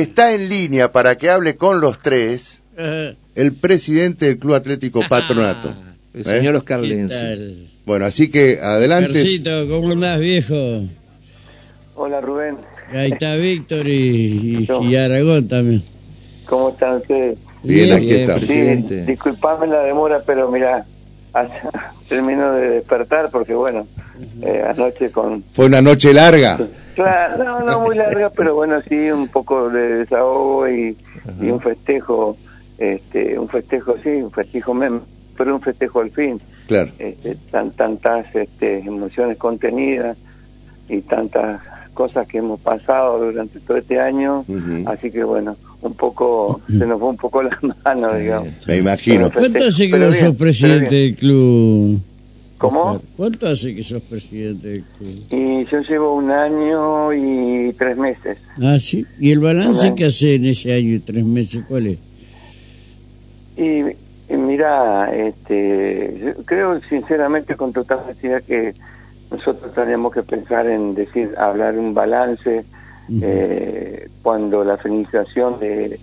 [0.00, 3.14] está en línea para que hable con los tres Ajá.
[3.34, 5.72] el presidente del Club Atlético Patronato.
[6.14, 6.24] El ¿Eh?
[6.24, 7.68] señor Oscar ¿Qué Lenzi.
[7.84, 9.10] Bueno, así que adelante.
[9.10, 10.82] Oscarcito, ¿cómo andás, viejo?
[11.94, 12.56] Hola Rubén,
[12.92, 15.82] Ahí está Víctor y, y- y Aragón también.
[16.46, 17.38] ¿cómo están ustedes?
[17.62, 18.40] Bien, aquí Bien, estamos.
[18.42, 19.04] Sí, presidente.
[19.06, 20.84] disculpame la demora, pero mira,
[22.08, 23.86] termino de despertar porque bueno,
[24.42, 25.42] eh, anoche con...
[25.50, 26.58] Fue una noche larga.
[26.96, 30.96] Claro, no, no muy larga, pero bueno, sí, un poco de desahogo y,
[31.40, 32.36] y un festejo,
[32.78, 35.00] este, un festejo, sí, un festejo, mem-
[35.36, 36.40] pero un festejo al fin.
[36.66, 36.90] Claro.
[36.98, 40.16] este, tan, tantas este, emociones contenidas
[40.88, 41.60] y tantas
[41.94, 44.44] cosas que hemos pasado durante todo este año.
[44.86, 48.48] Así que bueno, un poco, se nos fue un poco la mano, digamos.
[48.66, 49.28] Me imagino.
[49.28, 52.00] Pero- ¿Cuánto hace que vos sos presidente del club?
[52.58, 53.00] ¿Cómo?
[53.16, 55.24] ¿Cuánto hace que sos presidente del club?
[55.30, 58.38] Y yo llevo un año y tres meses.
[58.62, 59.06] Ah, sí.
[59.18, 61.98] ¿Y el balance que hace en ese año y tres meses cuál es?
[63.58, 63.80] Y,
[64.32, 68.74] y mira, este, yo creo sinceramente con total honestidad que
[69.30, 72.64] nosotros tenemos que pensar en decir, hablar un balance
[73.22, 76.00] eh, cuando la finalización de,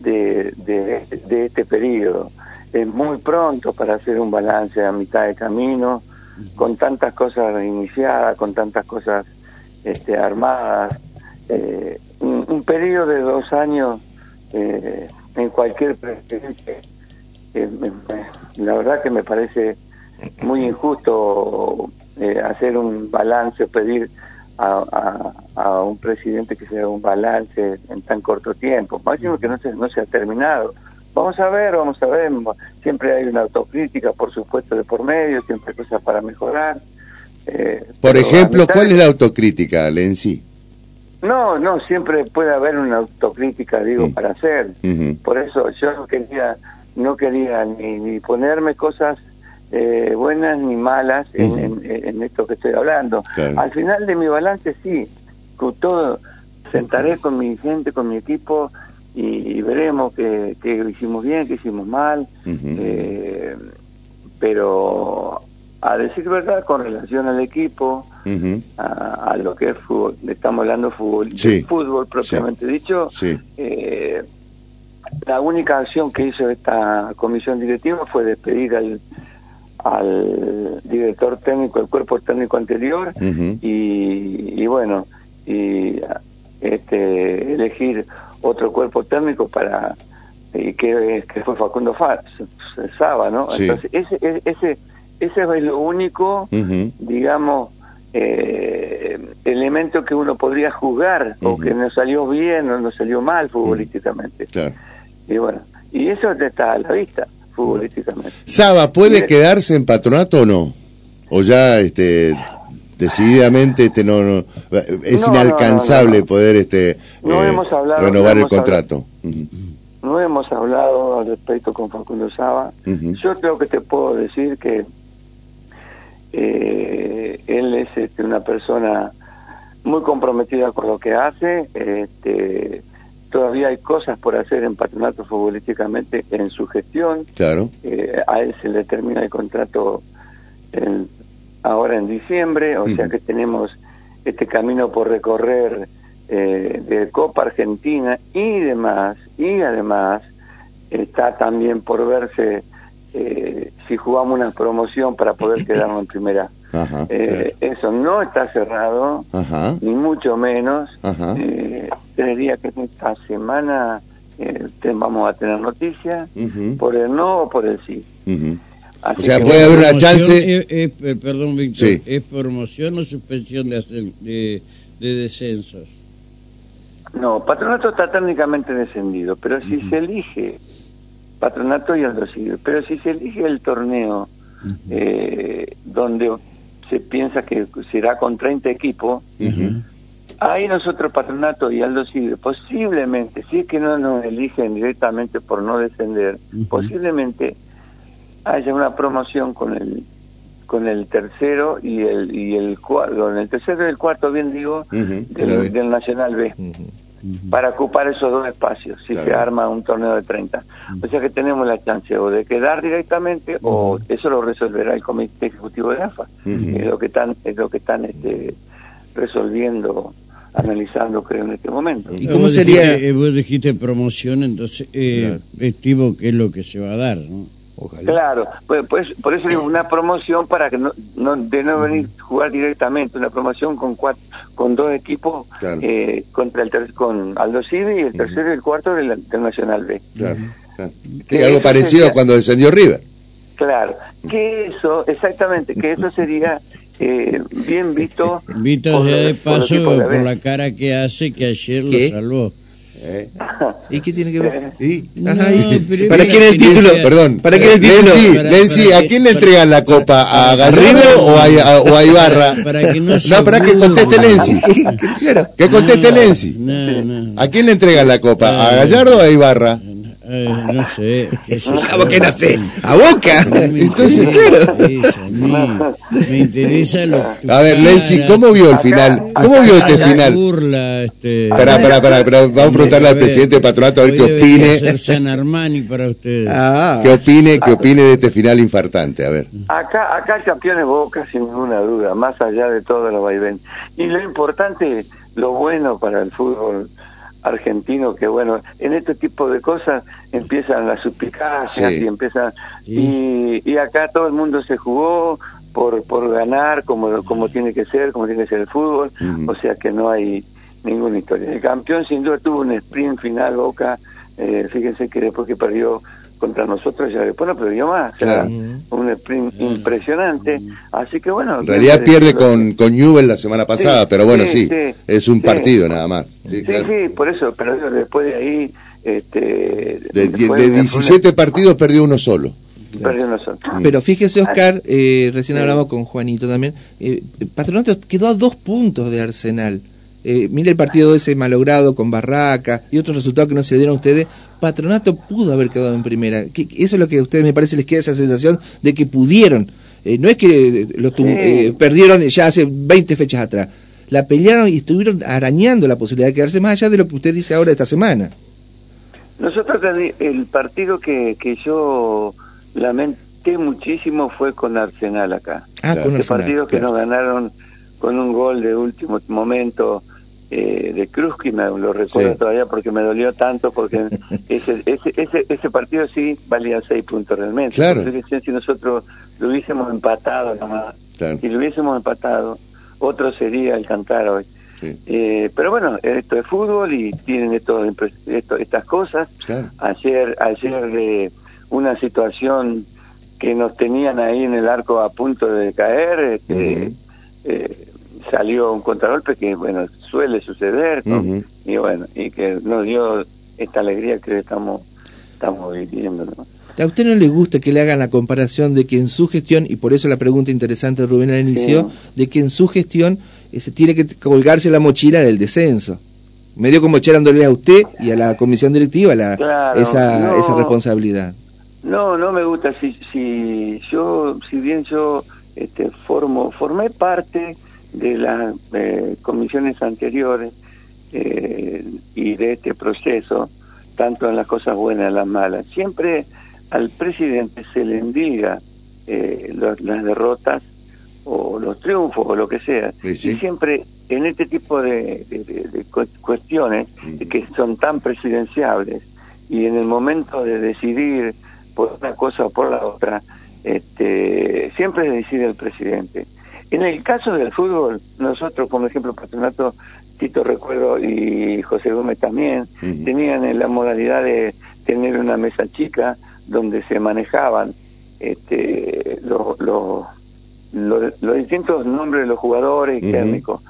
[0.00, 2.30] de, de, de este periodo
[2.72, 6.02] es muy pronto para hacer un balance a mitad de camino,
[6.54, 9.26] con tantas cosas iniciadas, con tantas cosas
[9.84, 10.96] este, armadas.
[11.48, 14.00] Eh, un, un periodo de dos años
[14.52, 16.80] eh, en cualquier presidente,
[17.54, 17.70] eh,
[18.56, 19.76] la verdad que me parece
[20.42, 24.10] muy injusto eh, hacer un balance, pedir
[24.58, 29.00] a, un presidente que se haga un balance en tan corto tiempo.
[29.04, 30.74] Máximo que no se, no se ha terminado.
[31.18, 32.30] Vamos a ver, vamos a ver.
[32.82, 36.78] Siempre hay una autocrítica, por supuesto, de por medio, siempre hay cosas para mejorar.
[37.46, 40.42] Eh, Por ejemplo, mitad ¿cuál es la autocrítica, Lenzi?
[41.22, 44.12] No, no, siempre puede haber una autocrítica, digo, Mm.
[44.12, 44.70] para hacer.
[45.24, 46.56] Por eso yo no quería,
[46.94, 49.18] no quería ni, ni ponerme cosas
[49.72, 53.22] eh, buenas ni malas en, en- en esto que estoy hablando.
[53.34, 53.60] Claro.
[53.60, 55.06] Al final de mi balance sí,
[55.56, 56.20] con todo,
[56.72, 58.70] sentaré con mi gente, con mi equipo
[59.22, 60.54] y, y veremos que
[60.90, 63.56] hicimos bien, que hicimos mal, eh,
[64.38, 65.40] pero
[65.80, 68.06] a decir verdad con relación al equipo,
[68.76, 71.48] a, a lo que es fútbol, estamos hablando fútbol, Sí.
[71.60, 73.38] de fútbol propiamente dicho, Sí.
[73.56, 74.22] eh,
[75.26, 79.00] la única acción que hizo esta comisión directiva fue despedir al,
[79.78, 85.06] al director técnico, el cuerpo técnico anterior, y, y bueno,
[85.46, 86.00] y
[86.60, 88.04] este, elegir
[88.42, 89.96] otro cuerpo técnico para
[90.54, 92.22] y que, que fue Facundo Fa-
[92.96, 93.50] Saba, ¿no?
[93.50, 93.64] Sí.
[93.64, 94.78] Entonces, ese, ese,
[95.20, 96.48] ese es lo único
[96.98, 97.70] digamos,
[98.12, 101.62] eh, elemento que uno podría juzgar o Ujú.
[101.62, 104.46] que no salió bien o no salió mal futbolísticamente.
[104.46, 104.74] Claro.
[105.28, 105.60] Y bueno,
[105.92, 108.32] y eso está a la vista futbolísticamente.
[108.46, 110.72] Saba, ¿puede quedarse en patronato o no?
[111.30, 112.34] O ya, este,
[112.98, 114.44] decididamente, este, no, no
[115.04, 119.04] es No, inalcanzable no, poder, este, eh, hemos hablado, renovar no el contrato.
[120.02, 122.72] No hemos hablado al respecto con Facundo Saba.
[122.84, 124.84] Yo creo que te puedo decir que
[126.32, 129.12] eh, él es este, una persona
[129.84, 131.68] muy comprometida con lo que hace.
[131.74, 132.82] Este,
[133.30, 137.24] todavía hay cosas por hacer en patronato futbolísticamente en su gestión.
[137.34, 137.70] Claro.
[137.82, 140.02] Eh, a él se le termina el contrato
[140.72, 141.08] en-
[141.62, 143.76] ahora en diciembre, o sea que tenemos
[144.24, 145.88] este camino por recorrer
[146.28, 150.22] eh, de Copa Argentina y demás, y además
[150.90, 152.62] está también por verse
[153.14, 156.50] eh, si jugamos una promoción para poder quedarnos en primera.
[156.72, 157.06] Ajá.
[157.08, 159.74] Eh, Eso no está cerrado, Ajá.
[159.80, 160.90] ni mucho menos.
[161.38, 164.02] Eh, creería que esta semana
[164.38, 166.28] eh, vamos a tener noticias
[166.78, 168.04] por el no o por el sí.
[169.02, 171.88] Así O sea, puede haber una chance- es- es- eh, perdón, Víctor.
[171.88, 172.02] Sí.
[172.04, 174.62] ¿Es promoción o suspensión de, de,
[174.98, 175.88] de descensos?
[177.18, 180.58] No, patronato está técnicamente descendido, pero si se elige
[181.38, 184.28] patronato y Aldo Civi, pero si se elige el torneo
[184.90, 186.32] eh, donde
[186.90, 189.82] se piensa que será con 30 equipos, Ujú.
[190.40, 192.04] ahí nosotros patronato y Aldo
[192.36, 197.56] posiblemente, si es que no nos eligen directamente por no descender, posiblemente
[198.52, 200.02] haya una promoción con el
[200.66, 204.84] con el tercero y el y el cuarto, el tercero y el cuarto, bien digo,
[204.90, 206.54] del, del Nacional B
[207.50, 209.26] para ocupar esos dos espacios si Claro.
[209.26, 210.62] se arma un torneo de 30.
[211.02, 215.02] O sea que tenemos la chance o de quedar directamente o eso lo resolverá el
[215.02, 216.28] Comité Ejecutivo de AFA.
[216.46, 218.54] Es lo que están es lo que están este,
[219.14, 220.14] resolviendo
[220.54, 222.10] analizando, creo, en este momento.
[222.14, 222.92] ¿Y cómo sería?
[222.92, 227.18] Dijiste, vos dijiste promoción, entonces, eh, estimo que es lo que se va a dar,
[227.18, 227.46] ¿no?
[228.04, 232.08] Claro, pues, pues, por eso es una promoción para que no, no de no venir
[232.18, 234.22] a jugar directamente, una promoción con cuatro,
[234.54, 238.94] con dos equipos eh, contra el con Aldo Civi y el tercero y el cuarto
[238.94, 240.00] del, Nacional B.
[240.16, 240.40] Claro,
[241.44, 243.00] algo parecido cuando descendió River.
[243.54, 243.96] Claro,
[244.28, 246.60] que eso, exactamente, que eso sería
[247.00, 248.42] eh, bien visto.
[248.56, 252.52] Visto de paso por, la cara que hace que ayer lo salvó.
[253.00, 253.28] ¿Eh?
[253.90, 254.72] ¿Y qué tiene que ver?
[254.80, 255.02] ¿Y?
[256.08, 256.90] ¿Para quién el título?
[257.02, 257.40] Perdón.
[257.40, 258.42] ¿Para quién el título?
[258.42, 260.50] Lenzi, ¿a quién le entregan la copa?
[260.50, 262.56] ¿A Garrido o a, o a Ibarra?
[262.64, 264.60] Para que no, no para que conteste Lenzi.
[265.56, 266.56] Que conteste Lenzi.
[267.36, 268.48] ¿A quién le entregan la copa?
[268.68, 269.78] ¿A Gallardo o a Ibarra?
[270.30, 271.30] Eh, no sé.
[271.90, 272.58] ¿A vos qué no sé?
[272.82, 273.46] ¿A Boca?
[273.50, 275.96] Entonces, claro.
[276.10, 279.32] Me interesa lo A ver, Lenzi, ¿cómo vio el final?
[279.34, 280.34] ¿Cómo vio este final?
[280.34, 281.48] Burla, este...
[281.48, 284.98] Pará, pará, pará, vamos a preguntarle al presidente del patronato a ver qué opine.
[284.98, 286.48] San Armani para ustedes.
[286.52, 287.00] Ah.
[287.02, 289.24] ¿Qué opine, qué opine de este final infartante?
[289.24, 289.46] A ver.
[289.68, 293.60] Acá, acá el campeón es Boca, sin ninguna duda, más allá de todo lo vaivén.
[293.96, 296.90] Y lo importante, lo bueno para el fútbol
[297.42, 302.52] argentino que bueno en este tipo de cosas empiezan las suspicacias y empiezan
[302.84, 305.38] y, y, acá todo el mundo se jugó
[305.72, 309.12] por por ganar como como tiene que ser como tiene que ser el fútbol
[309.46, 310.44] o sea que no hay
[310.84, 311.52] ninguna historia.
[311.52, 313.98] El campeón sin duda tuvo un sprint final Boca
[314.36, 316.02] eh, fíjense que después que perdió
[316.38, 318.14] contra nosotros ya después no perdió más.
[318.90, 320.60] un sprint impresionante.
[320.92, 321.60] Así que bueno.
[321.60, 324.68] En realidad pierde con, con Newell la semana pasada, pero bueno, sí,
[325.06, 326.26] es un partido nada más.
[326.46, 328.74] Sí, sí, por eso, pero después de ahí.
[329.04, 332.52] Este, de, 17 partidos perdió uno solo.
[333.02, 333.58] Perdió uno solo.
[333.82, 336.74] Pero fíjese, Oscar, eh, recién hablamos con Juanito también.
[337.00, 337.22] Eh,
[337.54, 339.80] Patronato quedó a dos puntos de Arsenal.
[340.30, 343.94] Eh, mire el partido ese malogrado con Barraca y otros resultados que no se dieron
[343.94, 344.26] a ustedes,
[344.60, 346.40] Patronato pudo haber quedado en primera.
[346.40, 349.70] eso es lo que a ustedes me parece les queda esa sensación de que pudieron.
[350.04, 353.68] Eh, no es que lo eh, perdieron ya hace 20 fechas atrás.
[354.10, 357.32] La pelearon y estuvieron arañando la posibilidad de quedarse más allá de lo que usted
[357.32, 358.28] dice ahora esta semana.
[359.38, 359.80] Nosotros
[360.18, 362.34] el partido que, que yo
[362.74, 365.66] lamenté muchísimo fue con Arsenal acá.
[365.82, 367.50] Ah, con Arsenal, partido que nos ganaron
[367.98, 370.02] con un gol de último momento
[370.50, 374.06] eh, de me lo recuerdo todavía porque me dolió tanto, porque
[374.48, 377.76] ese, ese, ese, ese, partido sí valía seis puntos realmente.
[377.76, 378.04] Claro.
[378.44, 379.04] si nosotros
[379.38, 380.94] lo hubiésemos empatado nomás,
[381.40, 382.58] si lo hubiésemos empatado,
[382.98, 384.44] otro sería el cantar hoy.
[384.82, 387.84] Eh, pero bueno, esto es fútbol y tienen esto,
[388.26, 389.28] esto estas cosas.
[389.78, 391.30] Ayer, ayer eh,
[391.70, 392.86] una situación
[393.38, 396.92] que nos tenían ahí en el arco a punto de caer, este,
[397.44, 397.88] eh,
[398.30, 401.02] salió un contragolpe que, bueno, suele suceder,
[401.64, 403.24] y bueno, y que nos dio
[403.56, 404.82] esta alegría que estamos,
[405.34, 406.46] estamos viviendo, ¿no?
[406.82, 409.66] ¿A usted no le gusta que le hagan la comparación de que en su gestión,
[409.68, 413.18] y por eso la pregunta interesante de Rubén al inicio, de que en su gestión
[413.50, 415.98] eh, se tiene que colgarse la mochila del descenso?
[416.54, 419.34] Medio como echándole a usted y a la comisión directiva la,
[419.76, 421.34] esa, esa responsabilidad.
[421.82, 422.72] No, no me gusta.
[422.80, 425.24] Si, si yo, si bien yo
[425.56, 427.56] este, formo, formé parte
[427.92, 430.52] de las eh, comisiones anteriores
[431.12, 433.48] eh, y de este proceso,
[433.96, 435.66] tanto en las cosas buenas y las malas.
[435.66, 436.26] Siempre
[436.70, 438.60] al presidente se le indiga
[439.06, 440.62] eh, las derrotas
[441.24, 442.92] o los triunfos o lo que sea.
[443.02, 445.24] Y siempre en este tipo de,
[446.20, 446.88] cuestiones
[447.30, 449.02] que son tan presidenciables
[449.50, 451.34] y en el momento de decidir
[451.74, 453.22] por una cosa o por la otra,
[453.64, 456.26] este, siempre decide el presidente.
[456.70, 459.74] En el caso del fútbol, nosotros, como ejemplo, Patronato,
[460.18, 466.82] Tito Recuerdo y José Gómez también, tenían la modalidad de tener una mesa chica donde
[466.84, 467.74] se manejaban
[468.20, 473.62] este, los, los, distintos nombres de los jugadores y técnicos.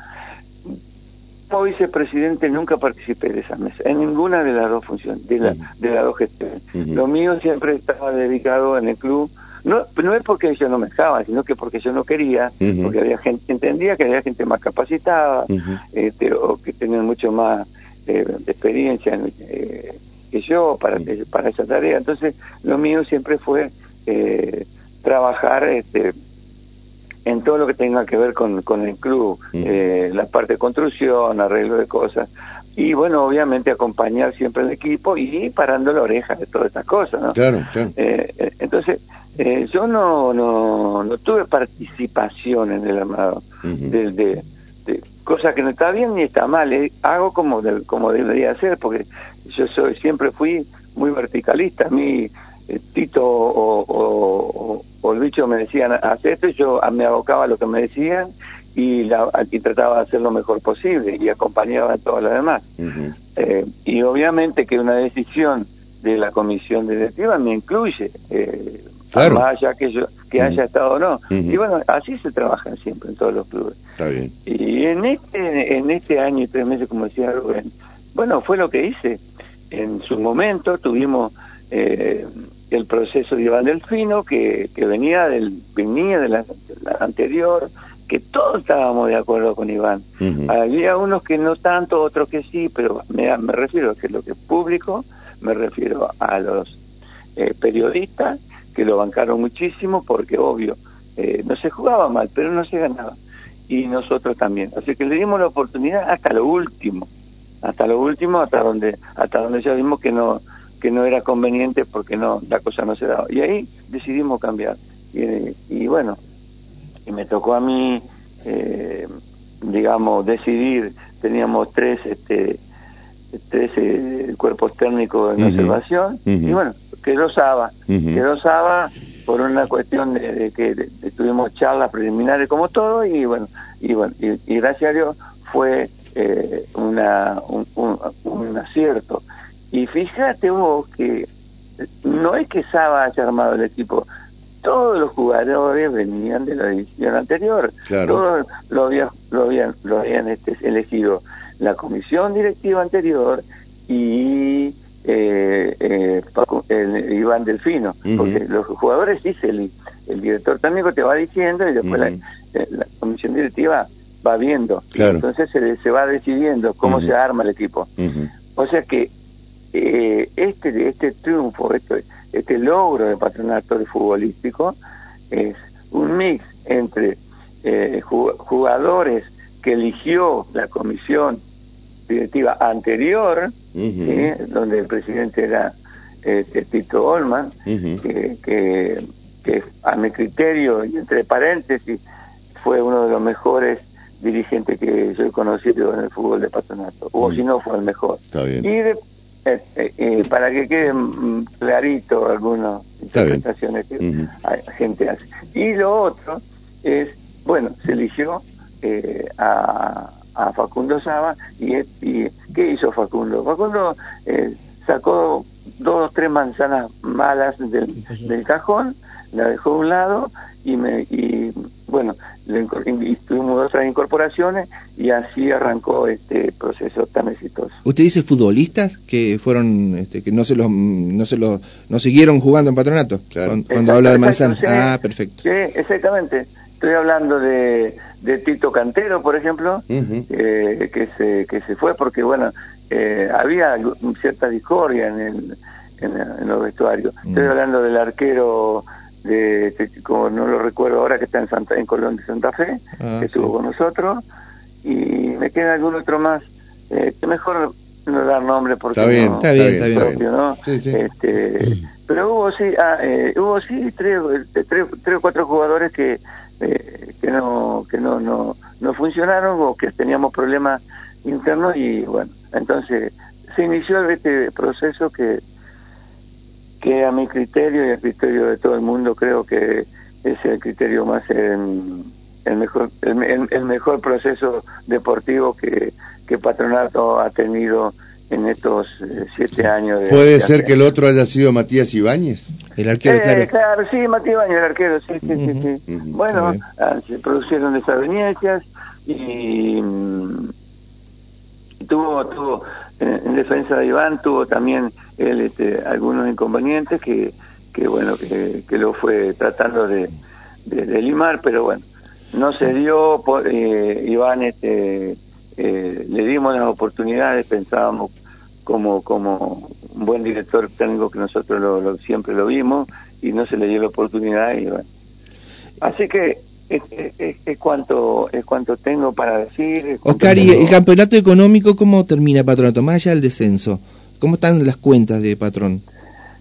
[1.49, 5.55] Como vicepresidente nunca participé de esa mesa, en ninguna de las dos funciones, de, la,
[5.79, 6.63] de las dos gestiones.
[6.75, 9.31] Lo mío siempre estaba dedicado en el club
[9.65, 13.01] no, no es porque yo no me dejaba, sino que porque yo no quería, porque
[13.01, 15.45] había gente, entendía que había gente más capacitada,
[15.93, 17.67] este, o que tenían mucho más
[18.09, 19.99] eh, experiencia eh,
[20.31, 20.99] que yo para,
[21.31, 21.99] para esa tarea.
[21.99, 23.71] Entonces, lo mío siempre fue
[24.07, 24.67] eh,
[25.03, 26.15] trabajar este,
[27.27, 31.39] en todo lo que tenga que ver con, con el club, la parte de construcción,
[31.39, 32.31] arreglo de cosas,
[32.77, 37.21] y bueno, obviamente acompañar siempre al equipo y parando la oreja de todas estas cosas,
[37.21, 37.35] ¿no?
[37.35, 37.93] Claro, claro.
[37.97, 39.01] entonces,
[39.39, 44.43] eh, yo no, no, no tuve participación en el armado, de,
[45.23, 49.07] cosa que no está bien ni está mal, eh, hago como como debería ser, porque
[49.57, 50.67] yo soy siempre fui
[50.97, 52.29] muy verticalista, a mí
[52.67, 57.57] eh, Tito o, el bicho me decían hacer esto y yo me abocaba a lo
[57.57, 58.29] que me decían
[58.75, 62.63] y, la, y trataba de hacer lo mejor posible y acompañaba a todo lo demás.
[63.85, 65.67] Y obviamente que una decisión
[66.03, 68.85] de la comisión directiva me incluye, eh,
[69.15, 71.21] más allá que yo que haya estado o no.
[71.31, 73.77] Y bueno, así se trabaja siempre en todos los clubes.
[73.93, 74.33] Está bien.
[74.45, 77.73] Y en este, en este año y tres meses, como decía Rubén,
[78.15, 79.19] bueno, fue lo que hice.
[79.71, 81.33] En su momento tuvimos
[81.71, 82.27] eh,
[82.71, 86.45] el proceso de Iván Delfino, que, que venía del venía de la,
[87.01, 87.71] anterior,
[88.07, 90.03] que todos estábamos de acuerdo con Iván.
[90.49, 94.23] Había unos que no tanto, otros que sí, pero me, me refiero a que lo
[94.23, 95.05] que es público,
[95.41, 96.79] me refiero a los
[97.37, 98.41] eh, periodistas
[98.75, 100.77] que lo bancaron muchísimo porque obvio,
[101.17, 103.15] eh, no se jugaba mal, pero no se ganaba.
[103.69, 104.71] Y nosotros también.
[104.77, 107.09] Así que le dimos la oportunidad hasta lo último,
[107.61, 110.41] hasta lo último, hasta donde, hasta donde ya vimos que no,
[110.81, 113.27] que no era conveniente porque no, la cosa no se daba.
[113.31, 114.77] Y ahí decidimos cambiar.
[115.13, 116.17] Y, bueno,
[117.07, 118.01] y me tocó a mí,
[118.45, 119.09] eh,
[119.63, 122.59] digamos, decidir, teníamos tres, este,
[123.49, 128.91] tres eh, cuerpos técnicos en observación, y bueno, quedó Saba, quedó Saba
[129.27, 133.49] por una cuestión de, que tuvimos charlas preliminares como todo, y bueno,
[133.81, 135.17] y bueno, y, gracias a Dios
[135.53, 137.67] fue eh, una, un,
[138.25, 139.23] un acierto.
[139.71, 141.29] Y fíjate vos que
[142.05, 144.07] no es que Saba haya armado el equipo,
[144.63, 150.29] todos los jugadores venían de la división anterior, todos lo habían, lo habían, lo habían
[150.29, 151.23] este, elegido
[151.59, 153.43] la comisión directiva anterior
[153.89, 154.75] y
[155.11, 156.23] eh, eh,
[156.69, 159.71] el, Iván Delfino, porque los jugadores dice el,
[160.07, 163.89] el director técnico te va diciendo y después la, eh, la, comisión directiva
[164.27, 167.89] va viendo, entonces se, se, va decidiendo cómo se arma el equipo.
[168.55, 169.11] O sea que
[169.73, 174.77] eh, este, este triunfo, este, este logro de patronato futbolístico
[175.31, 175.57] es
[175.91, 177.17] un mix entre
[177.65, 179.25] eh, jugadores
[179.63, 181.41] que eligió la comisión
[182.09, 185.73] directiva anterior, donde el presidente era
[186.23, 189.05] este, Tito Olman, que, que,
[189.45, 192.01] que, a mi criterio, y entre paréntesis,
[192.63, 193.79] fue uno de los mejores
[194.21, 197.85] dirigentes que yo he conocido en el fútbol de patronato, o si no fue el
[197.85, 198.19] mejor.
[198.35, 198.97] Y de,
[199.45, 205.25] eh, eh, para que quede mm, clarito algunas interpretaciones que hay, gente hace.
[205.55, 206.41] Y lo otro
[206.83, 207.09] es,
[207.45, 208.43] bueno, se eligió
[208.83, 213.45] eh, a, a, Facundo Saba y, y, ¿qué hizo Facundo?
[213.45, 213.97] Facundo
[214.87, 215.45] sacó
[215.79, 218.95] dos o tres manzanas malas del, del cajón,
[219.33, 220.31] la dejó a un lado
[220.65, 221.53] y, me, y
[221.87, 222.15] bueno,
[223.27, 227.75] tuvimos otras incorporaciones y así arrancó este proceso tan exitoso.
[227.85, 232.41] ¿Usted dice futbolistas que fueron, este, que no se los, no se los, no siguieron
[232.41, 233.21] jugando en patronato?
[233.69, 234.59] Cuando, habla de Manzana.
[234.67, 235.43] ah, perfecto.
[235.43, 236.47] Sí, exactamente.
[236.79, 242.23] Estoy hablando de, de Tito Cantero, por ejemplo, eh, que se que se fue porque
[242.23, 242.53] bueno
[242.89, 243.77] eh, había
[244.21, 245.57] cierta discordia en el
[246.01, 247.17] en, los vestuarios.
[247.27, 247.51] Estoy mm.
[247.51, 248.85] hablando del arquero
[249.25, 252.79] de, como no lo recuerdo ahora, que está en Santa en Colón de Santa Fe,
[253.01, 254.23] ah, que estuvo con nosotros,
[254.85, 256.45] y me queda algún otro más,
[256.91, 257.75] eh, que mejor
[258.07, 260.57] no dar nombre porque está bien, está bien, está bien, ¿no?
[260.65, 266.21] Este, pero hubo sí, ah, eh, hubo sí tres, tres, tres o cuatro jugadores que
[266.61, 270.83] eh, que no que no, no no funcionaron o que teníamos problemas
[271.25, 273.13] internos y bueno, entonces
[273.55, 275.41] se inició este proceso que
[276.81, 279.87] que a mi criterio y al criterio de todo el mundo creo que
[280.25, 282.05] es el criterio más el,
[282.57, 285.93] mejor el, mejor proceso deportivo que,
[286.27, 287.93] que Patronato ha tenido
[288.31, 290.01] en estos eh, siete años.
[290.01, 292.47] De, ¿Puede ser que el otro haya sido Matías Ibáñez?
[292.79, 293.83] El arquero, eh, claro.
[293.91, 296.01] sí, Matías Ibáñez, el arquero, sí, sí, sí.
[296.13, 298.63] bueno, ah, se produjeron desavenencias
[299.05, 300.51] y, mm,
[301.89, 302.63] tuvo, tuvo
[303.01, 307.35] en, defensa de Iván, tuvo también él este, algunos inconvenientes que,
[307.75, 310.09] que bueno, que, que lo fue tratando de,
[310.67, 311.85] de, limar, pero bueno,
[312.33, 315.17] no se dio, por, eh, Iván este,
[315.57, 318.13] eh, le dimos las oportunidades, pensábamos
[318.69, 322.87] como, como un buen director técnico que nosotros lo, siempre lo vimos
[323.23, 324.85] y no se le dio la oportunidad y bueno.
[325.81, 326.37] Así que
[326.69, 326.83] es,
[327.19, 329.99] es, cuanto es cuanto tengo para decir.
[330.03, 332.83] Oscar, ¿y el campeonato económico cómo termina, Patronato?
[332.83, 333.81] Más allá del descenso,
[334.19, 335.81] ¿cómo están las cuentas de Patrón?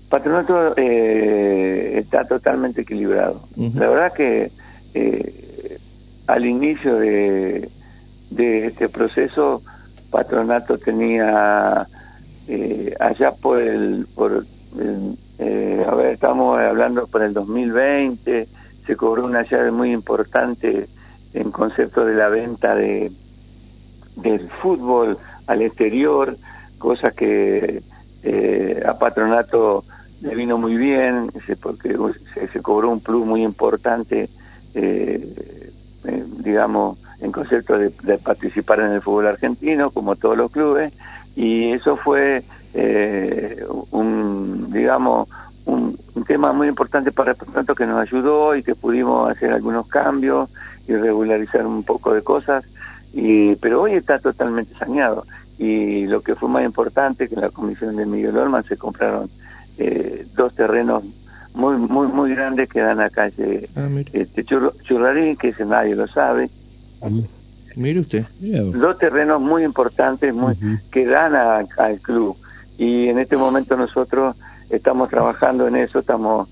[0.09, 3.41] Patronato eh, está totalmente equilibrado.
[3.55, 4.51] La verdad que
[4.93, 5.77] eh,
[6.27, 7.69] al inicio de,
[8.31, 9.61] de este proceso,
[10.11, 11.87] Patronato tenía
[12.47, 14.45] eh, allá por el, por
[15.39, 18.47] eh, a ver, estamos hablando por el 2020,
[18.85, 20.87] se cobró una llave muy importante
[21.33, 23.11] en concepto de la venta de
[24.17, 26.35] del fútbol al exterior,
[26.77, 27.81] cosa que
[28.23, 29.83] eh, a Patronato
[30.21, 31.95] le vino muy bien, porque
[32.51, 34.29] se, cobró un plus muy importante,
[34.73, 35.71] eh,
[36.05, 40.93] eh, digamos, en concepto de, participar en el fútbol argentino, como todos los clubes,
[41.37, 42.43] y eso fue
[43.91, 45.29] un, digamos,
[45.65, 50.49] un, tema muy importante para Patronato que nos ayudó y que pudimos hacer algunos cambios
[50.87, 52.65] y regularizar un poco de cosas,
[53.13, 55.25] y, pero hoy está totalmente saneado.
[55.59, 59.29] Y lo que fue más importante que en la comisión de Miguel Orman se compraron
[59.77, 61.03] eh, dos terrenos
[61.53, 66.07] muy muy muy grandes que dan a calle ah, este, Churrarín que ese nadie lo
[66.07, 66.49] sabe
[67.77, 68.25] mire usted.
[68.39, 70.55] Dos terrenos muy importantes muy
[70.91, 72.35] que dan al club.
[72.77, 74.35] Y en este momento nosotros
[74.69, 76.49] estamos trabajando en eso estamos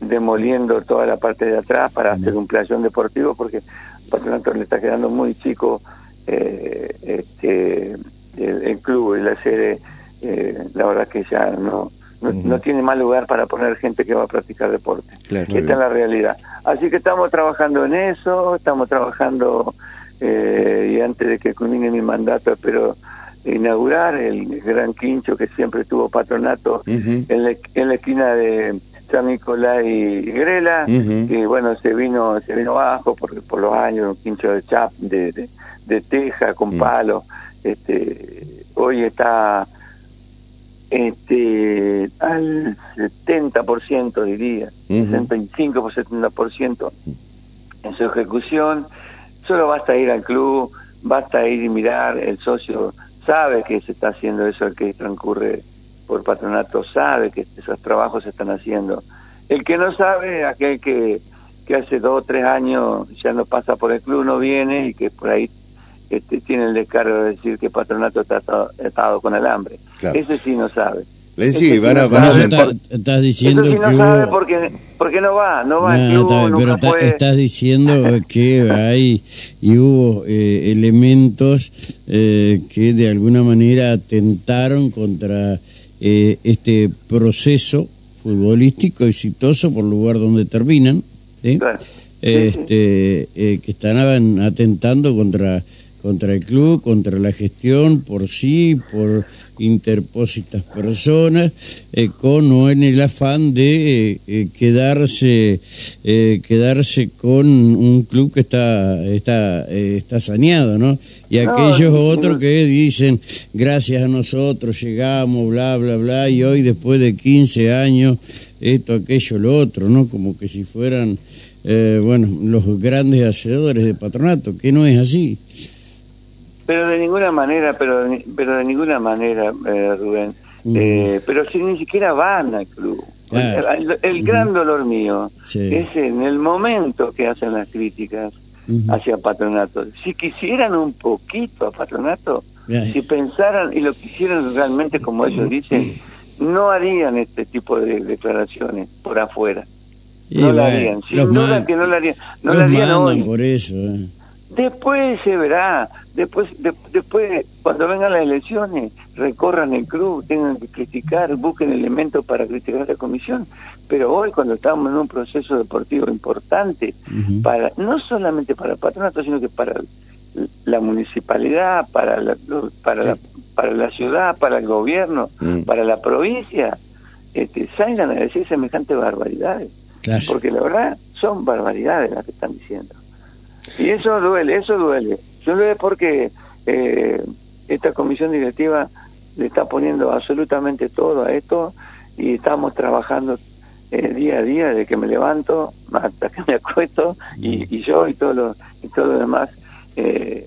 [0.00, 3.62] demoliendo toda la parte de atrás para hacer un playón deportivo porque
[4.10, 5.80] Patronato le está quedando muy chico
[6.26, 7.96] eh, este
[8.36, 9.80] el, club y la sede,
[10.20, 14.24] eh, la verdad que ya no, no, tiene más lugar para poner gente que va
[14.24, 15.16] a practicar deporte.
[15.30, 16.36] Esta es la realidad.
[16.64, 19.74] Así que estamos trabajando en eso, estamos trabajando,
[20.20, 22.96] eh, y antes de que culmine mi mandato espero
[23.44, 28.80] inaugurar el gran quincho que siempre tuvo patronato en, la, en la esquina de
[29.10, 34.16] San Nicolás y Grela, que bueno, se vino se vino abajo por, por los años,
[34.16, 35.48] un quincho de chap, de,
[35.86, 37.22] de, teja con palo.
[37.62, 39.66] Este, hoy está
[40.90, 46.92] este, al 70% diría, uh 65 por 70%
[47.82, 48.86] en su ejecución.
[49.46, 50.72] Solo basta ir al club,
[51.02, 52.92] basta ir y mirar, el socio
[53.24, 55.62] sabe que se está haciendo eso, el que transcurre
[56.06, 59.02] por patronato sabe que esos trabajos se están haciendo.
[59.48, 61.20] El que no sabe, aquel que,
[61.66, 64.94] que hace dos o tres años ya no pasa por el club, no viene y
[64.94, 65.50] que por ahí
[66.10, 69.78] este, tiene el descargo de decir que Patronato está atado, con alambre.
[70.14, 71.04] Ese sí no sabe.
[71.36, 72.04] Le sí, van a,
[72.88, 75.94] estás diciendo sí no sabe porque, porque no va, no va
[76.78, 79.22] pero estás diciendo que hay
[79.60, 81.72] y hubo eh, elementos
[82.06, 85.60] eh, que de alguna manera atentaron contra
[86.00, 87.86] eh, este proceso
[88.22, 91.02] futbolístico exitoso por lugar donde terminan,
[92.22, 95.62] este, que están atentando contra
[96.06, 99.24] contra el club, contra la gestión por sí, por
[99.58, 101.52] interpósitas personas,
[101.92, 105.60] eh, con o en el afán de eh, eh, quedarse
[106.02, 110.98] quedarse con un club que está está está saneado, ¿no?
[111.28, 113.20] Y aquellos otros que dicen
[113.52, 118.18] gracias a nosotros llegamos, bla bla bla, y hoy después de 15 años
[118.60, 120.08] esto aquello lo otro, ¿no?
[120.08, 121.18] Como que si fueran
[121.64, 125.38] bueno los grandes hacedores de patronato, que no es así.
[126.66, 130.34] Pero de ninguna manera, pero, pero de ninguna manera, eh, Rubén.
[130.74, 133.04] Eh, pero si ni siquiera van al club.
[133.32, 138.32] El, gran dolor mío es en el momento que hacen las críticas
[138.88, 139.86] hacia Patronato.
[140.02, 142.44] Si quisieran un poquito a Patronato,
[142.92, 145.94] si pensaran y lo quisieran realmente como ellos dicen,
[146.38, 149.64] no harían este tipo de declaraciones por afuera.
[150.30, 151.00] no lo harían.
[151.08, 152.16] Sin duda que no lo harían.
[152.42, 153.22] No lo harían hoy.
[153.22, 153.74] Por eso.
[153.74, 154.06] Eh.
[154.56, 156.48] Después se verá, después,
[156.90, 162.88] después cuando vengan las elecciones, recorran el club, tengan que criticar, busquen elementos para criticar
[162.88, 163.46] la comisión,
[163.86, 166.94] pero hoy cuando estamos en un proceso deportivo importante,
[167.42, 169.80] para no solamente para el patronato, sino que para
[170.64, 172.36] la municipalidad, para la,
[172.82, 173.18] para, la,
[173.54, 175.62] para la ciudad, para el gobierno, mm.
[175.62, 176.78] para la provincia,
[177.34, 179.70] este, salgan a decir semejantes barbaridades.
[180.26, 182.94] Porque la verdad son barbaridades las que están diciendo.
[183.78, 185.18] Y eso duele, eso duele.
[185.44, 186.30] Duele porque
[186.66, 187.22] eh,
[187.68, 188.88] esta comisión directiva
[189.36, 191.74] le está poniendo absolutamente todo a esto
[192.16, 193.38] y estamos trabajando
[193.90, 198.14] eh, día a día desde que me levanto hasta que me acuesto y, yo y
[198.14, 199.50] todo lo, y todo lo demás.
[199.96, 200.46] Eh,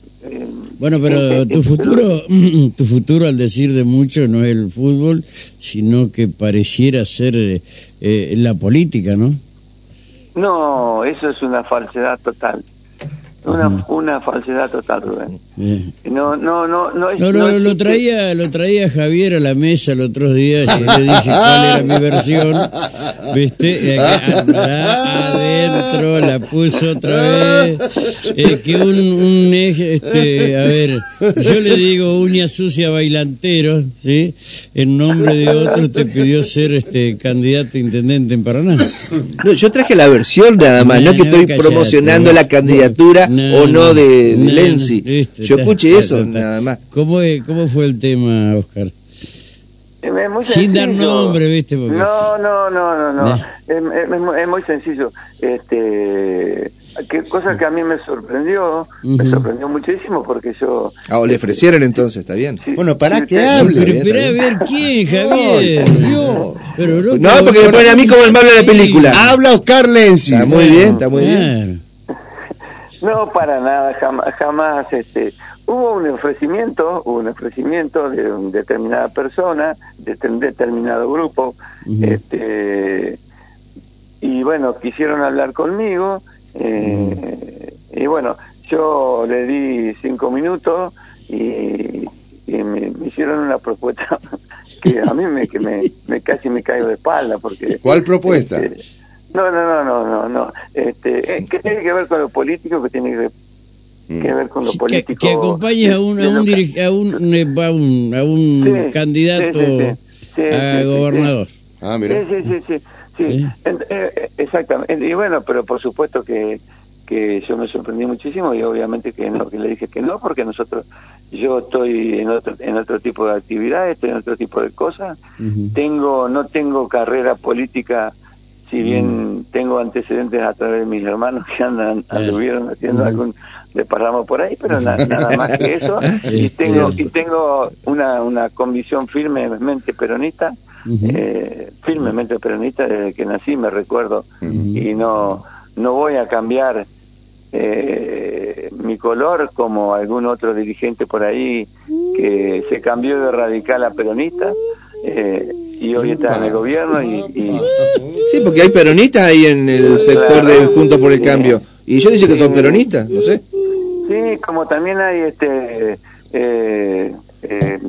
[0.79, 2.03] bueno, pero tu futuro,
[2.75, 5.23] tu futuro al decir de mucho no es el fútbol,
[5.60, 7.62] sino que pareciera ser
[8.01, 9.34] la política, ¿no?
[10.36, 12.63] No, eso es una falsedad total.
[13.49, 15.39] Una, una falsedad total, Rubén.
[16.05, 20.33] No, no, no, no, no, lo traía, lo traía Javier a la mesa el otro
[20.33, 22.55] día, yo le dije cuál era mi versión,
[23.35, 27.79] viste, acá, adentro, la puso otra vez.
[28.35, 34.35] Eh, que un, un eje, este, a ver, yo le digo uña sucia bailantero, ¿sí?
[34.73, 38.77] En nombre de otro te pidió ser este candidato a intendente en Paraná.
[39.43, 43.27] No, yo traje la versión nada más, no, No, que no, estoy promocionando la candidatura
[43.27, 45.02] No, o no de, de no, Lenzi.
[45.02, 46.78] viste, Yo escuché eso nada más.
[46.91, 48.91] ¿Cómo, es- ¿Cómo fue el tema, Oscar?
[50.43, 51.75] Sin dar nombre, ¿viste?
[51.78, 53.25] Porque- No, no, no, no, no.
[53.30, 53.36] No.
[53.36, 55.12] Es, es- es muy- sencillo.
[55.41, 56.71] Este,
[57.10, 60.93] que cosa que a mí me sorprendió, me sorprendió muchísimo porque yo...
[61.10, 62.58] Ah, o le ofrecieron entonces, está bien.
[62.63, 63.82] sí, Bueno, para sí, que hable.
[63.82, 65.86] Pero esperá a ver quién, Javier.
[65.86, 66.47] por Dios.
[66.78, 69.13] Pero loco, No, porque me ponen a mí como el malo de la película.
[69.32, 70.34] Habla Oscar Lenzi.
[70.34, 71.36] Está muy bien, está muy bien.
[71.65, 71.88] Claro.
[73.01, 75.33] No, para nada, jamás, jamás este,
[75.65, 81.55] hubo un ofrecimiento, hubo un ofrecimiento de una determinada persona, de un determinado grupo,
[82.01, 83.17] este,
[84.21, 86.21] y bueno, quisieron hablar conmigo,
[86.55, 88.35] eh, y bueno,
[88.69, 90.93] yo le di cinco minutos
[91.27, 92.05] y,
[92.47, 94.19] y me, me hicieron una propuesta
[94.81, 97.79] que a mí me, que me, me casi me caigo de espalda porque...
[97.79, 98.59] ¿Cuál propuesta?
[98.59, 98.98] este,
[99.33, 100.53] no, no, no, no, no, no.
[100.73, 102.81] Este, eh, ¿Qué tiene que ver con lo político?
[102.83, 103.31] ¿Qué tiene que ver,
[104.07, 104.21] Mm.
[104.21, 105.19] que ver con lo Sí, que, político?
[105.19, 108.91] que acompañes a un, a un, diri- a un, eh, a un, a un Sí,
[108.93, 109.95] candidato sí, sí, sí.
[110.35, 111.47] Sí, a sí, sí, gobernador.
[111.81, 112.25] Ah, Sí, mira.
[112.27, 112.83] sí, sí, sí.
[113.17, 113.23] sí.
[113.23, 113.49] ¿Eh?
[113.65, 113.79] En-
[114.37, 114.93] exactamente.
[115.05, 116.61] Y bueno, pero por supuesto que,
[117.05, 120.43] que yo me sorprendí muchísimo y obviamente que no, que le dije que no, porque
[120.45, 120.85] nosotros,
[121.31, 125.19] yo estoy en otro, en otro tipo de actividades, estoy en otro tipo de cosas.
[125.73, 128.15] Tengo, no tengo carrera política,
[128.69, 133.10] si bien tengo antecedentes a través de mis hermanos que andan, anduvieron haciendo Ujú.
[133.10, 133.36] algún
[133.73, 135.99] desparramo por ahí, pero na- nada más que eso.
[136.23, 140.53] Y tengo, y tengo una, una convicción firmemente peronista,
[141.03, 145.43] eh, firmemente peronista desde que nací, me recuerdo, y no,
[145.75, 146.88] no voy a cambiar
[147.51, 151.67] eh, mi color como algún otro dirigente por ahí
[152.15, 154.51] que se cambió de radical a peronista
[155.05, 157.59] eh, y hoy está en el gobierno y, y-
[158.31, 161.61] Sí, porque hay peronistas ahí en el sector de Juntos por el Cambio.
[161.85, 163.41] Y yo dice que son peronistas, no sé.
[164.07, 165.97] sí como también hay este
[166.33, 167.79] eh, eh,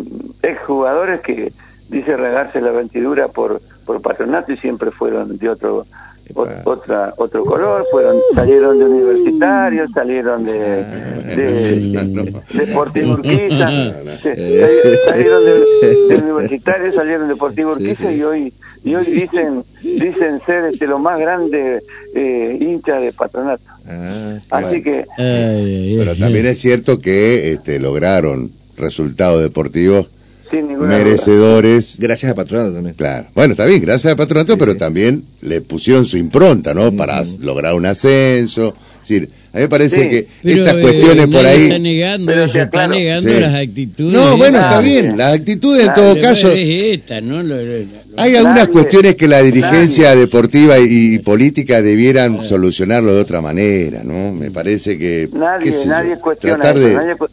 [0.42, 1.52] exjugadores que
[1.90, 5.86] dice regarse la ventidura por por patronato y siempre fueron de otro
[6.34, 10.84] otra otro color fueron salieron de universitarios salieron de,
[11.36, 13.68] de, Deportivo Urquiza,
[15.06, 18.16] salieron de, de universitarios, salieron de Deportivo Urquiza sí.
[18.16, 21.82] y hoy y hoy dicen dicen ser este lo más grande
[22.14, 23.62] eh, hincha de patronato.
[23.86, 30.08] Ah, Así que Pero también es cierto que este, lograron resultados deportivos
[30.50, 31.04] sin ninguna duda.
[31.04, 31.96] merecedores.
[31.98, 32.94] gracias a Patronato también.
[32.96, 33.26] Claro.
[33.34, 34.78] Bueno, está bien, gracias al patronato, Sí, pero sí.
[34.78, 36.92] también le pusieron su impronta, ¿no?
[36.92, 38.74] Para lograr un ascenso.
[39.02, 40.08] Es decir, a mí me parece Sí.
[40.10, 41.62] que Pero, estas eh, cuestiones por nadie ahí.
[41.64, 42.92] Está negando Pero, está claro.
[42.92, 43.40] negando Sí.
[43.40, 44.12] las actitudes.
[44.12, 45.02] No, bueno, está Nadie.
[45.02, 45.16] bien.
[45.16, 46.02] Las actitudes en Nadie.
[46.02, 46.50] todo caso.
[46.52, 47.42] es esta, ¿no?
[47.42, 48.72] Lo- lo- lo- Hay algunas Nadie.
[48.72, 50.20] cuestiones que la dirigencia Nadie.
[50.20, 54.32] deportiva y, y política debieran solucionarlo de otra manera, ¿no?
[54.32, 57.26] Me parece que Nadie, qué sé yo, nadie cuestiona tratar eso, de, nadie cu-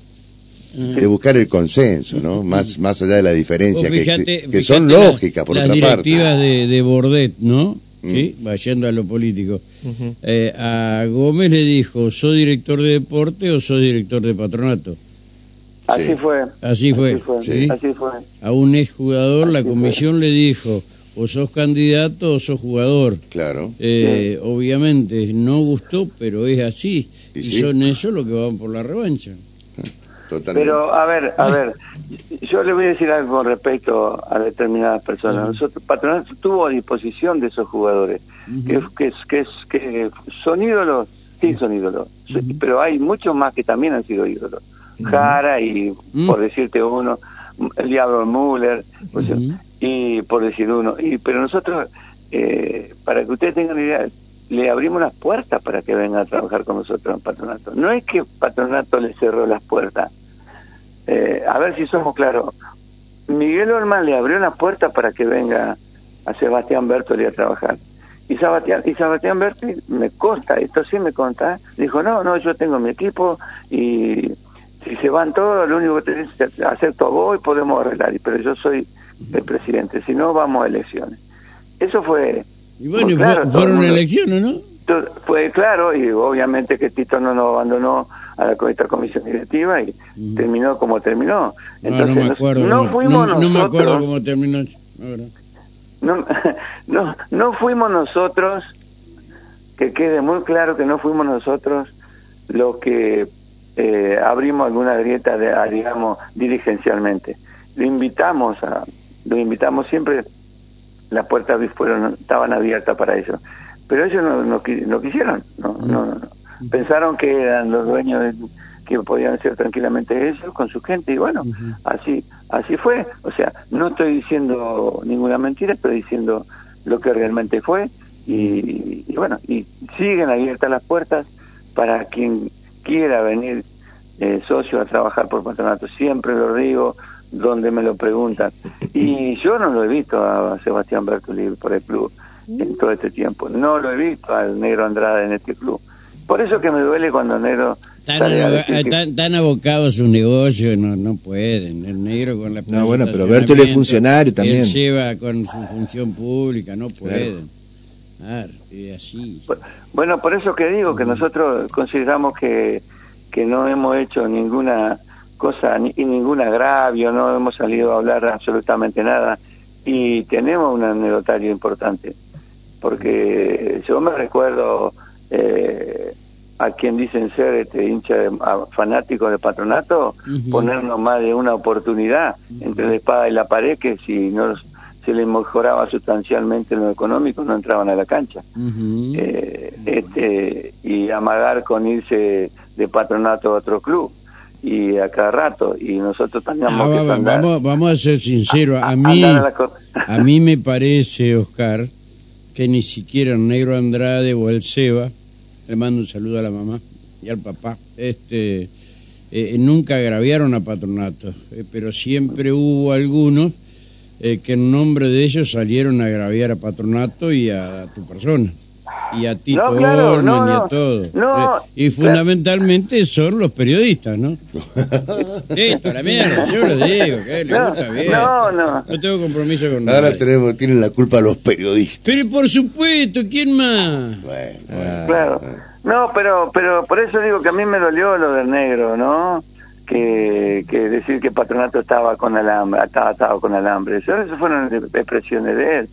[0.77, 2.43] de buscar el consenso, ¿no?
[2.43, 6.09] Más más allá de la diferencia que, que son lógicas por las otra parte.
[6.09, 7.77] directivas de, de Bordet, ¿no?
[8.03, 8.11] Mm.
[8.11, 9.59] Sí, vayendo a lo político.
[10.21, 14.95] Eh, a Gómez le dijo, ¿sos director de deporte o sos director de patronato?
[15.87, 16.15] así Sí.
[16.21, 16.35] fue.
[16.61, 17.67] Así fue, Sí.
[17.69, 18.11] Así fue.
[18.41, 19.71] A un exjugador la fue.
[19.71, 20.83] comisión le dijo,
[21.15, 23.17] o sos candidato o sos jugador.
[23.29, 23.73] Claro.
[23.79, 27.07] Eh, Obviamente no gustó, pero es así.
[27.33, 27.59] Y Y, sí.
[27.61, 29.31] son esos los que van por la revancha.
[30.29, 30.59] Totalmente.
[30.69, 31.73] Pero, a ver, a ver,
[32.41, 35.47] yo le voy a decir algo con respecto a determinadas personas.
[35.47, 38.21] Nosotros, Patronato tuvo a disposición de esos jugadores,
[38.65, 40.11] que, que, que, que
[40.43, 41.07] son ídolos,
[41.41, 42.07] sí son ídolos,
[42.59, 44.61] pero hay muchos más que también han sido ídolos.
[45.03, 46.25] Jara y, Mm.
[46.27, 47.19] por decirte uno,
[47.75, 49.53] el Diablo Müller, o sea, Ujú.
[49.79, 50.95] y por decir uno.
[50.99, 51.87] y Pero nosotros,
[52.31, 54.07] eh, para que ustedes tengan idea,
[54.49, 57.71] le abrimos las puertas para que vengan a trabajar con nosotros en Patronato.
[57.75, 60.11] No es que Patronato le cerró las puertas.
[61.05, 62.53] Eh, a ver si somos claros.
[63.27, 65.77] Miguel Olman le abrió las puertas para que venga
[66.25, 67.77] a Sebastián Bertoli a trabajar.
[68.29, 72.55] Y Sebastián, y Sebastián Bertoli, me consta, esto sí me consta, dijo, no, no, yo
[72.55, 74.33] tengo mi equipo y
[74.83, 78.13] si se van todos, lo único que tenés que hacer todo vos y podemos arreglar,
[78.21, 78.85] pero yo soy
[79.33, 81.19] el presidente, si no vamos a elecciones.
[81.79, 82.43] Eso fue...
[82.79, 84.53] Y bueno, y claro, fueron mundo- elecciones, ¿no?
[84.85, 89.81] todo- fue claro y obviamente que Tito no nos abandonó a la esta comisión directiva
[89.81, 89.93] y
[90.35, 91.53] terminó como terminó.
[91.81, 92.67] Entonces, no me nos- acuerdo.
[92.67, 94.59] no no, fuimos no- no me acuerdo cómo terminó.
[96.01, 96.25] no,
[96.87, 98.63] no, no fuimos nosotros
[99.77, 101.89] que quede muy claro que no fuimos nosotros
[102.47, 103.27] los que
[103.75, 107.37] eh, abrimos alguna grieta, de, digamos, dirigencialmente.
[107.75, 108.83] Lo invitamos a,
[109.25, 110.23] lo invitamos siempre,
[111.09, 113.39] las puertas fueron, estaban abiertas para eso.
[113.87, 114.61] Pero ellos no, no,
[115.01, 116.21] quisieron, no, no, no,
[116.69, 118.47] pensaron que eran los dueños de,
[118.87, 121.43] que podían ser tranquilamente ellos con su gente y bueno,
[121.83, 126.45] así así fue, o sea, no estoy diciendo ninguna mentira, estoy diciendo
[126.85, 127.89] lo que realmente fue
[128.25, 129.65] y, bueno, y
[129.97, 131.27] siguen abiertas las puertas
[131.73, 132.49] para quien
[132.83, 133.63] quiera venir
[134.19, 136.95] eh, socio a trabajar por patronato, siempre lo digo
[137.31, 138.51] donde me lo preguntan
[138.93, 142.11] y yo no lo he visto a Sebastián Bertoli por el club
[142.47, 145.81] en todo este tiempo, no lo he visto al Negro Andrade en este club,
[146.25, 151.83] por eso que me duele cuando Negro están, abocados a su negocio, no, no pueden.
[151.85, 154.59] El negro con la No, bueno, pero Bertoli es funcionario también.
[154.59, 157.49] Él lleva con su función pública, no pueden.
[158.17, 158.51] Claro.
[158.95, 159.43] así.
[159.93, 162.81] Bueno, por eso que digo que nosotros consideramos que,
[163.31, 164.99] que no hemos hecho ninguna
[165.37, 169.37] cosa ni ningún agravio, no hemos salido a hablar absolutamente nada.
[169.85, 172.13] Y tenemos un anecdotario importante,
[172.81, 174.93] porque yo me recuerdo
[175.29, 176.13] eh,
[176.59, 178.31] a quien dicen ser este hincha de,
[178.71, 180.15] fanático de patronato,
[180.51, 184.55] ponernos más de una oportunidad entre la espada y la pared que si no
[185.05, 188.41] se les mejoraba sustancialmente en lo económico no entraban a la cancha.
[189.15, 194.11] Eh, este, y amagar con irse de patronato a otro club
[194.67, 198.95] y a cada rato y nosotros teníamos ah, que vamos, vamos a ser sinceros a,
[198.95, 201.87] mí a, mí me parece Oscar
[202.53, 205.09] que ni siquiera el negro Andrade o el Seba
[205.67, 206.79] le mando un saludo a la mamá
[207.21, 207.77] y al papá.
[207.97, 208.69] Este,
[209.31, 213.51] eh, nunca agraviaron a patronato, eh, pero siempre hubo algunos
[214.19, 218.51] eh, que en nombre de ellos salieron a agraviar a patronato y a tu persona
[219.13, 221.05] y a Tito no, claro, y a todo.
[221.05, 224.37] Eh, y fundamentalmente son los periodistas, ¿no?
[225.49, 228.11] Esto, la mierda, yo lo digo, que le gusta bien.
[228.11, 228.83] No, no.
[228.87, 232.01] No tengo compromiso con Ahora tenemos, tienen la culpa los periodistas.
[232.03, 234.21] Pero por supuesto, ¿quién más?
[234.21, 235.41] Bueno, claro.
[235.83, 239.43] No, pero, pero por eso digo que a mí me dolió lo del negro, ¿no?
[239.85, 243.97] Que, que decir que Patronato estaba con alambre, estaba atado con alambre.
[243.99, 245.89] Eso, fueron expresiones de él.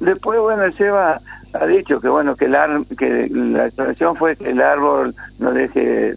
[0.00, 1.22] después, bueno, él se va
[1.54, 2.56] ha dicho que bueno que el
[2.98, 6.14] que la expresión fue que el árbol no deje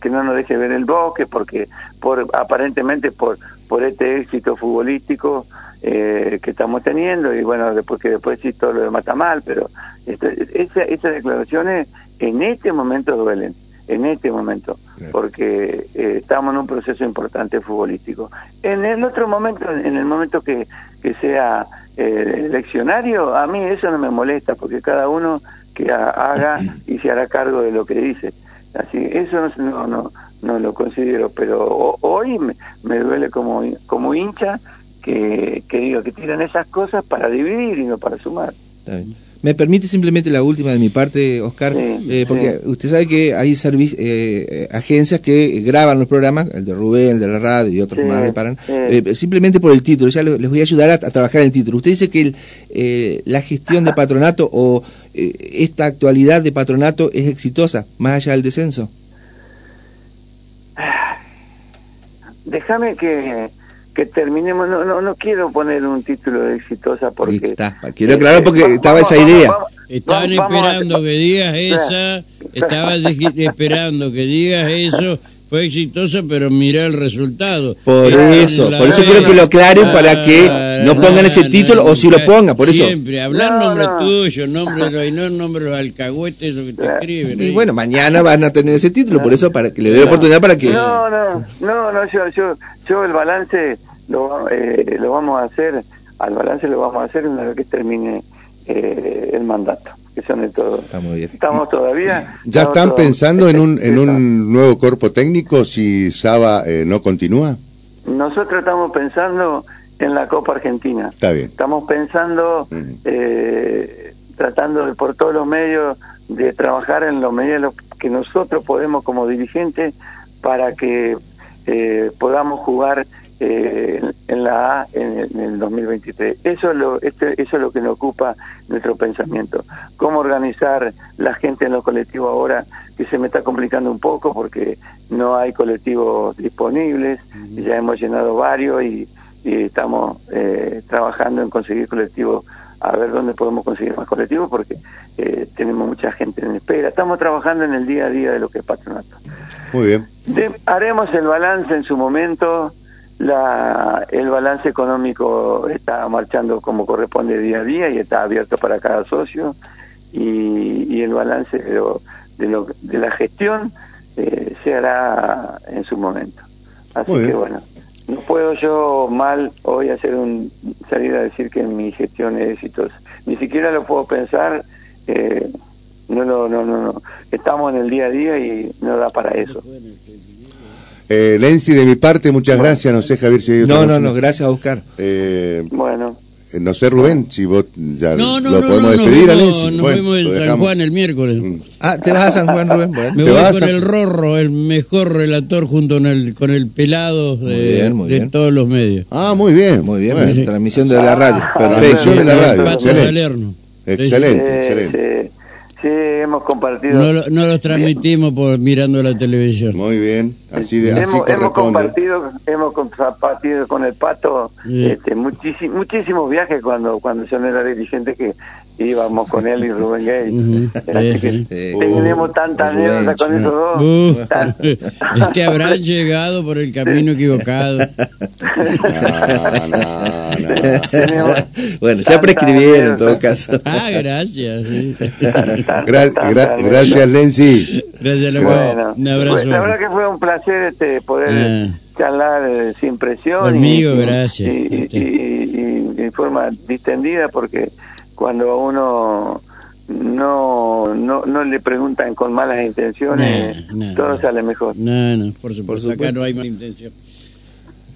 [0.00, 1.68] que no nos deje ver el bosque porque
[2.00, 5.46] por aparentemente por por este éxito futbolístico
[5.82, 9.42] eh, que estamos teniendo y bueno después que después sí todo lo demás está mal
[9.42, 9.70] pero
[10.06, 13.54] esa, esas declaraciones en este momento duelen
[13.90, 14.78] en este momento,
[15.10, 18.30] porque eh, estamos en un proceso importante futbolístico.
[18.62, 20.68] En el otro momento, en el momento que,
[21.02, 25.42] que sea eh, leccionario, a mí eso no me molesta, porque cada uno
[25.74, 28.32] que haga y se hará cargo de lo que dice.
[28.74, 32.38] Así, eso no, no, no, lo considero, pero hoy
[32.82, 34.60] me, duele como, como hincha
[35.02, 38.54] que, que digo que tiran esas cosas para dividir y no para sumar.
[39.42, 43.54] Me permite simplemente la última de mi parte, Oscar, eh, porque usted sabe que hay
[43.64, 48.06] eh, agencias que graban los programas, el de Rubén, el de la radio y otros
[48.06, 50.10] más de Paran, eh, simplemente por el título.
[50.10, 51.78] Ya les voy a ayudar a, trabajar el título.
[51.78, 52.34] Usted dice que
[52.68, 54.82] el, la gestión de patronato o
[55.14, 58.90] esta actualidad de patronato es exitosa, más allá del descenso.
[62.44, 63.48] Déjame que
[63.94, 67.40] que terminemos, no, no, no quiero poner un título de exitosa porque...
[67.42, 69.50] Está, quiero aclarar porque estaba esa idea.
[69.88, 73.04] Estaban esperando que digas esa, estaban
[73.36, 75.18] esperando que digas eso,
[75.50, 77.74] fue exitosa, pero mira el resultado.
[77.84, 80.48] Por eso, por eso quiero que lo aclaren para que
[80.84, 82.86] no pongan ese título o si lo pongan, por eso.
[82.86, 87.42] Siempre, hablar nombre tuyo, nombre y no nombre de los alcahuetes, eso que te escriben.
[87.42, 90.06] Y bueno, mañana van a tener ese título, por eso para que le dé la
[90.06, 90.70] oportunidad para que...
[90.70, 92.56] No, no, no, no yo, yo,
[92.88, 95.82] yo el balance lo, eh, lo vamos a hacer,
[96.20, 98.22] al balance lo vamos a hacer una vez que termine
[98.66, 99.90] eh, el mandato.
[100.20, 100.82] Que son de todo.
[101.32, 102.38] Estamos todavía.
[102.44, 107.56] ¿Ya están pensando en un, en un nuevo cuerpo técnico si Saba eh, no continúa?
[108.06, 109.64] Nosotros estamos pensando
[109.98, 111.08] en la Copa Argentina.
[111.10, 111.46] Está bien.
[111.46, 112.68] Estamos pensando,
[113.04, 115.96] eh, tratando de, por todos los medios
[116.28, 119.94] de trabajar en los medios que nosotros podemos como dirigentes
[120.42, 121.16] para que
[121.66, 123.06] eh, podamos jugar
[123.40, 126.38] eh, en la A en, el 2023.
[126.44, 128.36] Eso es, lo, este, eso es lo que nos ocupa
[128.68, 129.64] nuestro pensamiento.
[129.96, 132.64] Cómo organizar la gente en los colectivos ahora,
[132.96, 137.18] que se me está complicando un poco porque no hay colectivos disponibles,
[137.54, 139.08] ya hemos llenado varios y,
[139.42, 142.44] y estamos eh, trabajando en conseguir colectivos,
[142.80, 144.76] a ver dónde podemos conseguir más colectivos porque
[145.18, 146.88] eh, tenemos mucha gente en espera.
[146.88, 149.16] Estamos trabajando en el día a día de lo que es patronato.
[149.72, 150.06] Muy bien.
[150.26, 152.72] De- haremos el balance en su momento.
[153.20, 158.80] La, el balance económico está marchando como corresponde día a día y está abierto para
[158.80, 159.56] cada socio.
[160.10, 162.00] Y, y el balance de, lo-
[162.38, 163.74] de, lo- de la gestión
[164.16, 166.42] eh, se hará en su momento.
[166.94, 167.62] Así que bueno,
[168.08, 170.50] no puedo yo mal hoy hacer un
[170.88, 172.94] salir a decir que mi gestión es exitosa.
[173.26, 174.64] Ni siquiera lo puedo pensar.
[175.06, 175.52] Eh,
[176.08, 177.02] no, no, no, no, no.
[177.30, 179.60] Estamos en el día a día y no da para eso.
[181.12, 182.94] Eh, Lenzi, de mi parte, muchas gracias.
[182.94, 184.82] No sé, Javier, si hay otra No, no, no, gracias a Oscar.
[184.96, 186.16] Eh, Bueno,
[186.60, 189.56] no sé, Rubén, si vos ya No, no, lo no, podemos no, despedir a vemos,
[189.56, 189.70] Lenzi.
[189.76, 190.58] nos Bueno, vemos en San.
[190.58, 191.42] Juan el miércoles.
[191.42, 191.56] Mm.
[191.80, 192.92] Ah, ¿te vas a San Juan, Rubén?
[192.92, 193.14] Bueno.
[193.16, 196.50] Me ¿Te voy vas con a- el Rorro, el mejor relator junto con el, con
[196.50, 198.30] el pelado de, bien, muy de bien.
[198.30, 199.06] todos los medios.
[199.10, 199.84] Ah, muy bien.
[199.84, 201.42] Muy bien, Bueno, transmisión de la radio.
[201.58, 201.80] Perfecto.
[201.80, 203.54] Transmisión de la radio, excelente.
[203.86, 205.30] Excelente, eh, excelente.
[205.82, 205.88] sí,
[206.30, 206.98] hemos compartido.
[206.98, 209.76] No, lo- no los transmitimos por mirando la televisión.
[209.76, 210.36] Muy bien.
[210.52, 211.52] Así, de, así hemos, hemos corresponde.
[211.72, 214.86] compartido, hemos compartido con el pato Sí.
[214.86, 218.34] este, muchísi- muchísimos viajes cuando cuando yo no era dirigente que
[218.78, 220.70] íbamos con él y Rubén Gay.
[220.86, 221.46] Que sí.
[221.48, 221.74] Sí.
[221.78, 223.82] tenemos tantas anécdotas con esos dos.
[223.82, 227.78] Uh, Tan- es que habrán llegado por el camino equivocado.
[227.78, 231.34] No, no, no.
[231.80, 233.60] Bueno, ya prescribieron en todo caso.
[233.64, 234.66] Ah, gracias.
[234.66, 234.96] sí.
[235.20, 237.84] Gra- gra- gracias, Lenzi.
[238.00, 238.46] Gracias, loco.
[238.46, 239.44] Bueno, Un abrazo.
[239.46, 241.78] la verdad que fue un placer este poder Ah.
[241.98, 244.48] charlar eh, sin presión Conmigo, y, gracias.
[244.48, 247.70] y, y- y- y de forma distendida porque
[248.20, 249.40] cuando a uno
[249.88, 253.64] no, no no le preguntan con malas intenciones
[253.96, 255.88] todo sale mejor No, no, por supuesto.
[255.88, 256.92] Por Acá no hay mala intención.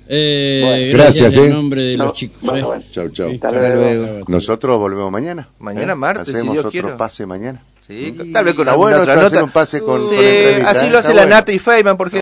[0.09, 0.99] Eh, Bueno.
[1.05, 1.49] Gracias, en eh.
[1.51, 2.39] nombre de No, los chicos.
[2.43, 2.65] bueno, eh.
[2.69, 2.83] bueno.
[2.91, 3.31] Chau, chau.
[3.33, 3.83] Hasta Hasta luego.
[4.07, 4.25] luego.
[4.29, 5.49] Nosotros volvemos mañana.
[5.59, 7.63] Mañana martes, si Hacemos Dios otro pase mañana.
[7.87, 10.87] Sí, tal vez con Está bueno otra hacer un pase con- Sí, con entrevista, así
[10.87, 10.91] ¿eh?
[10.91, 11.37] lo hace Está la bueno.
[11.37, 12.13] Nata y Feynman, porque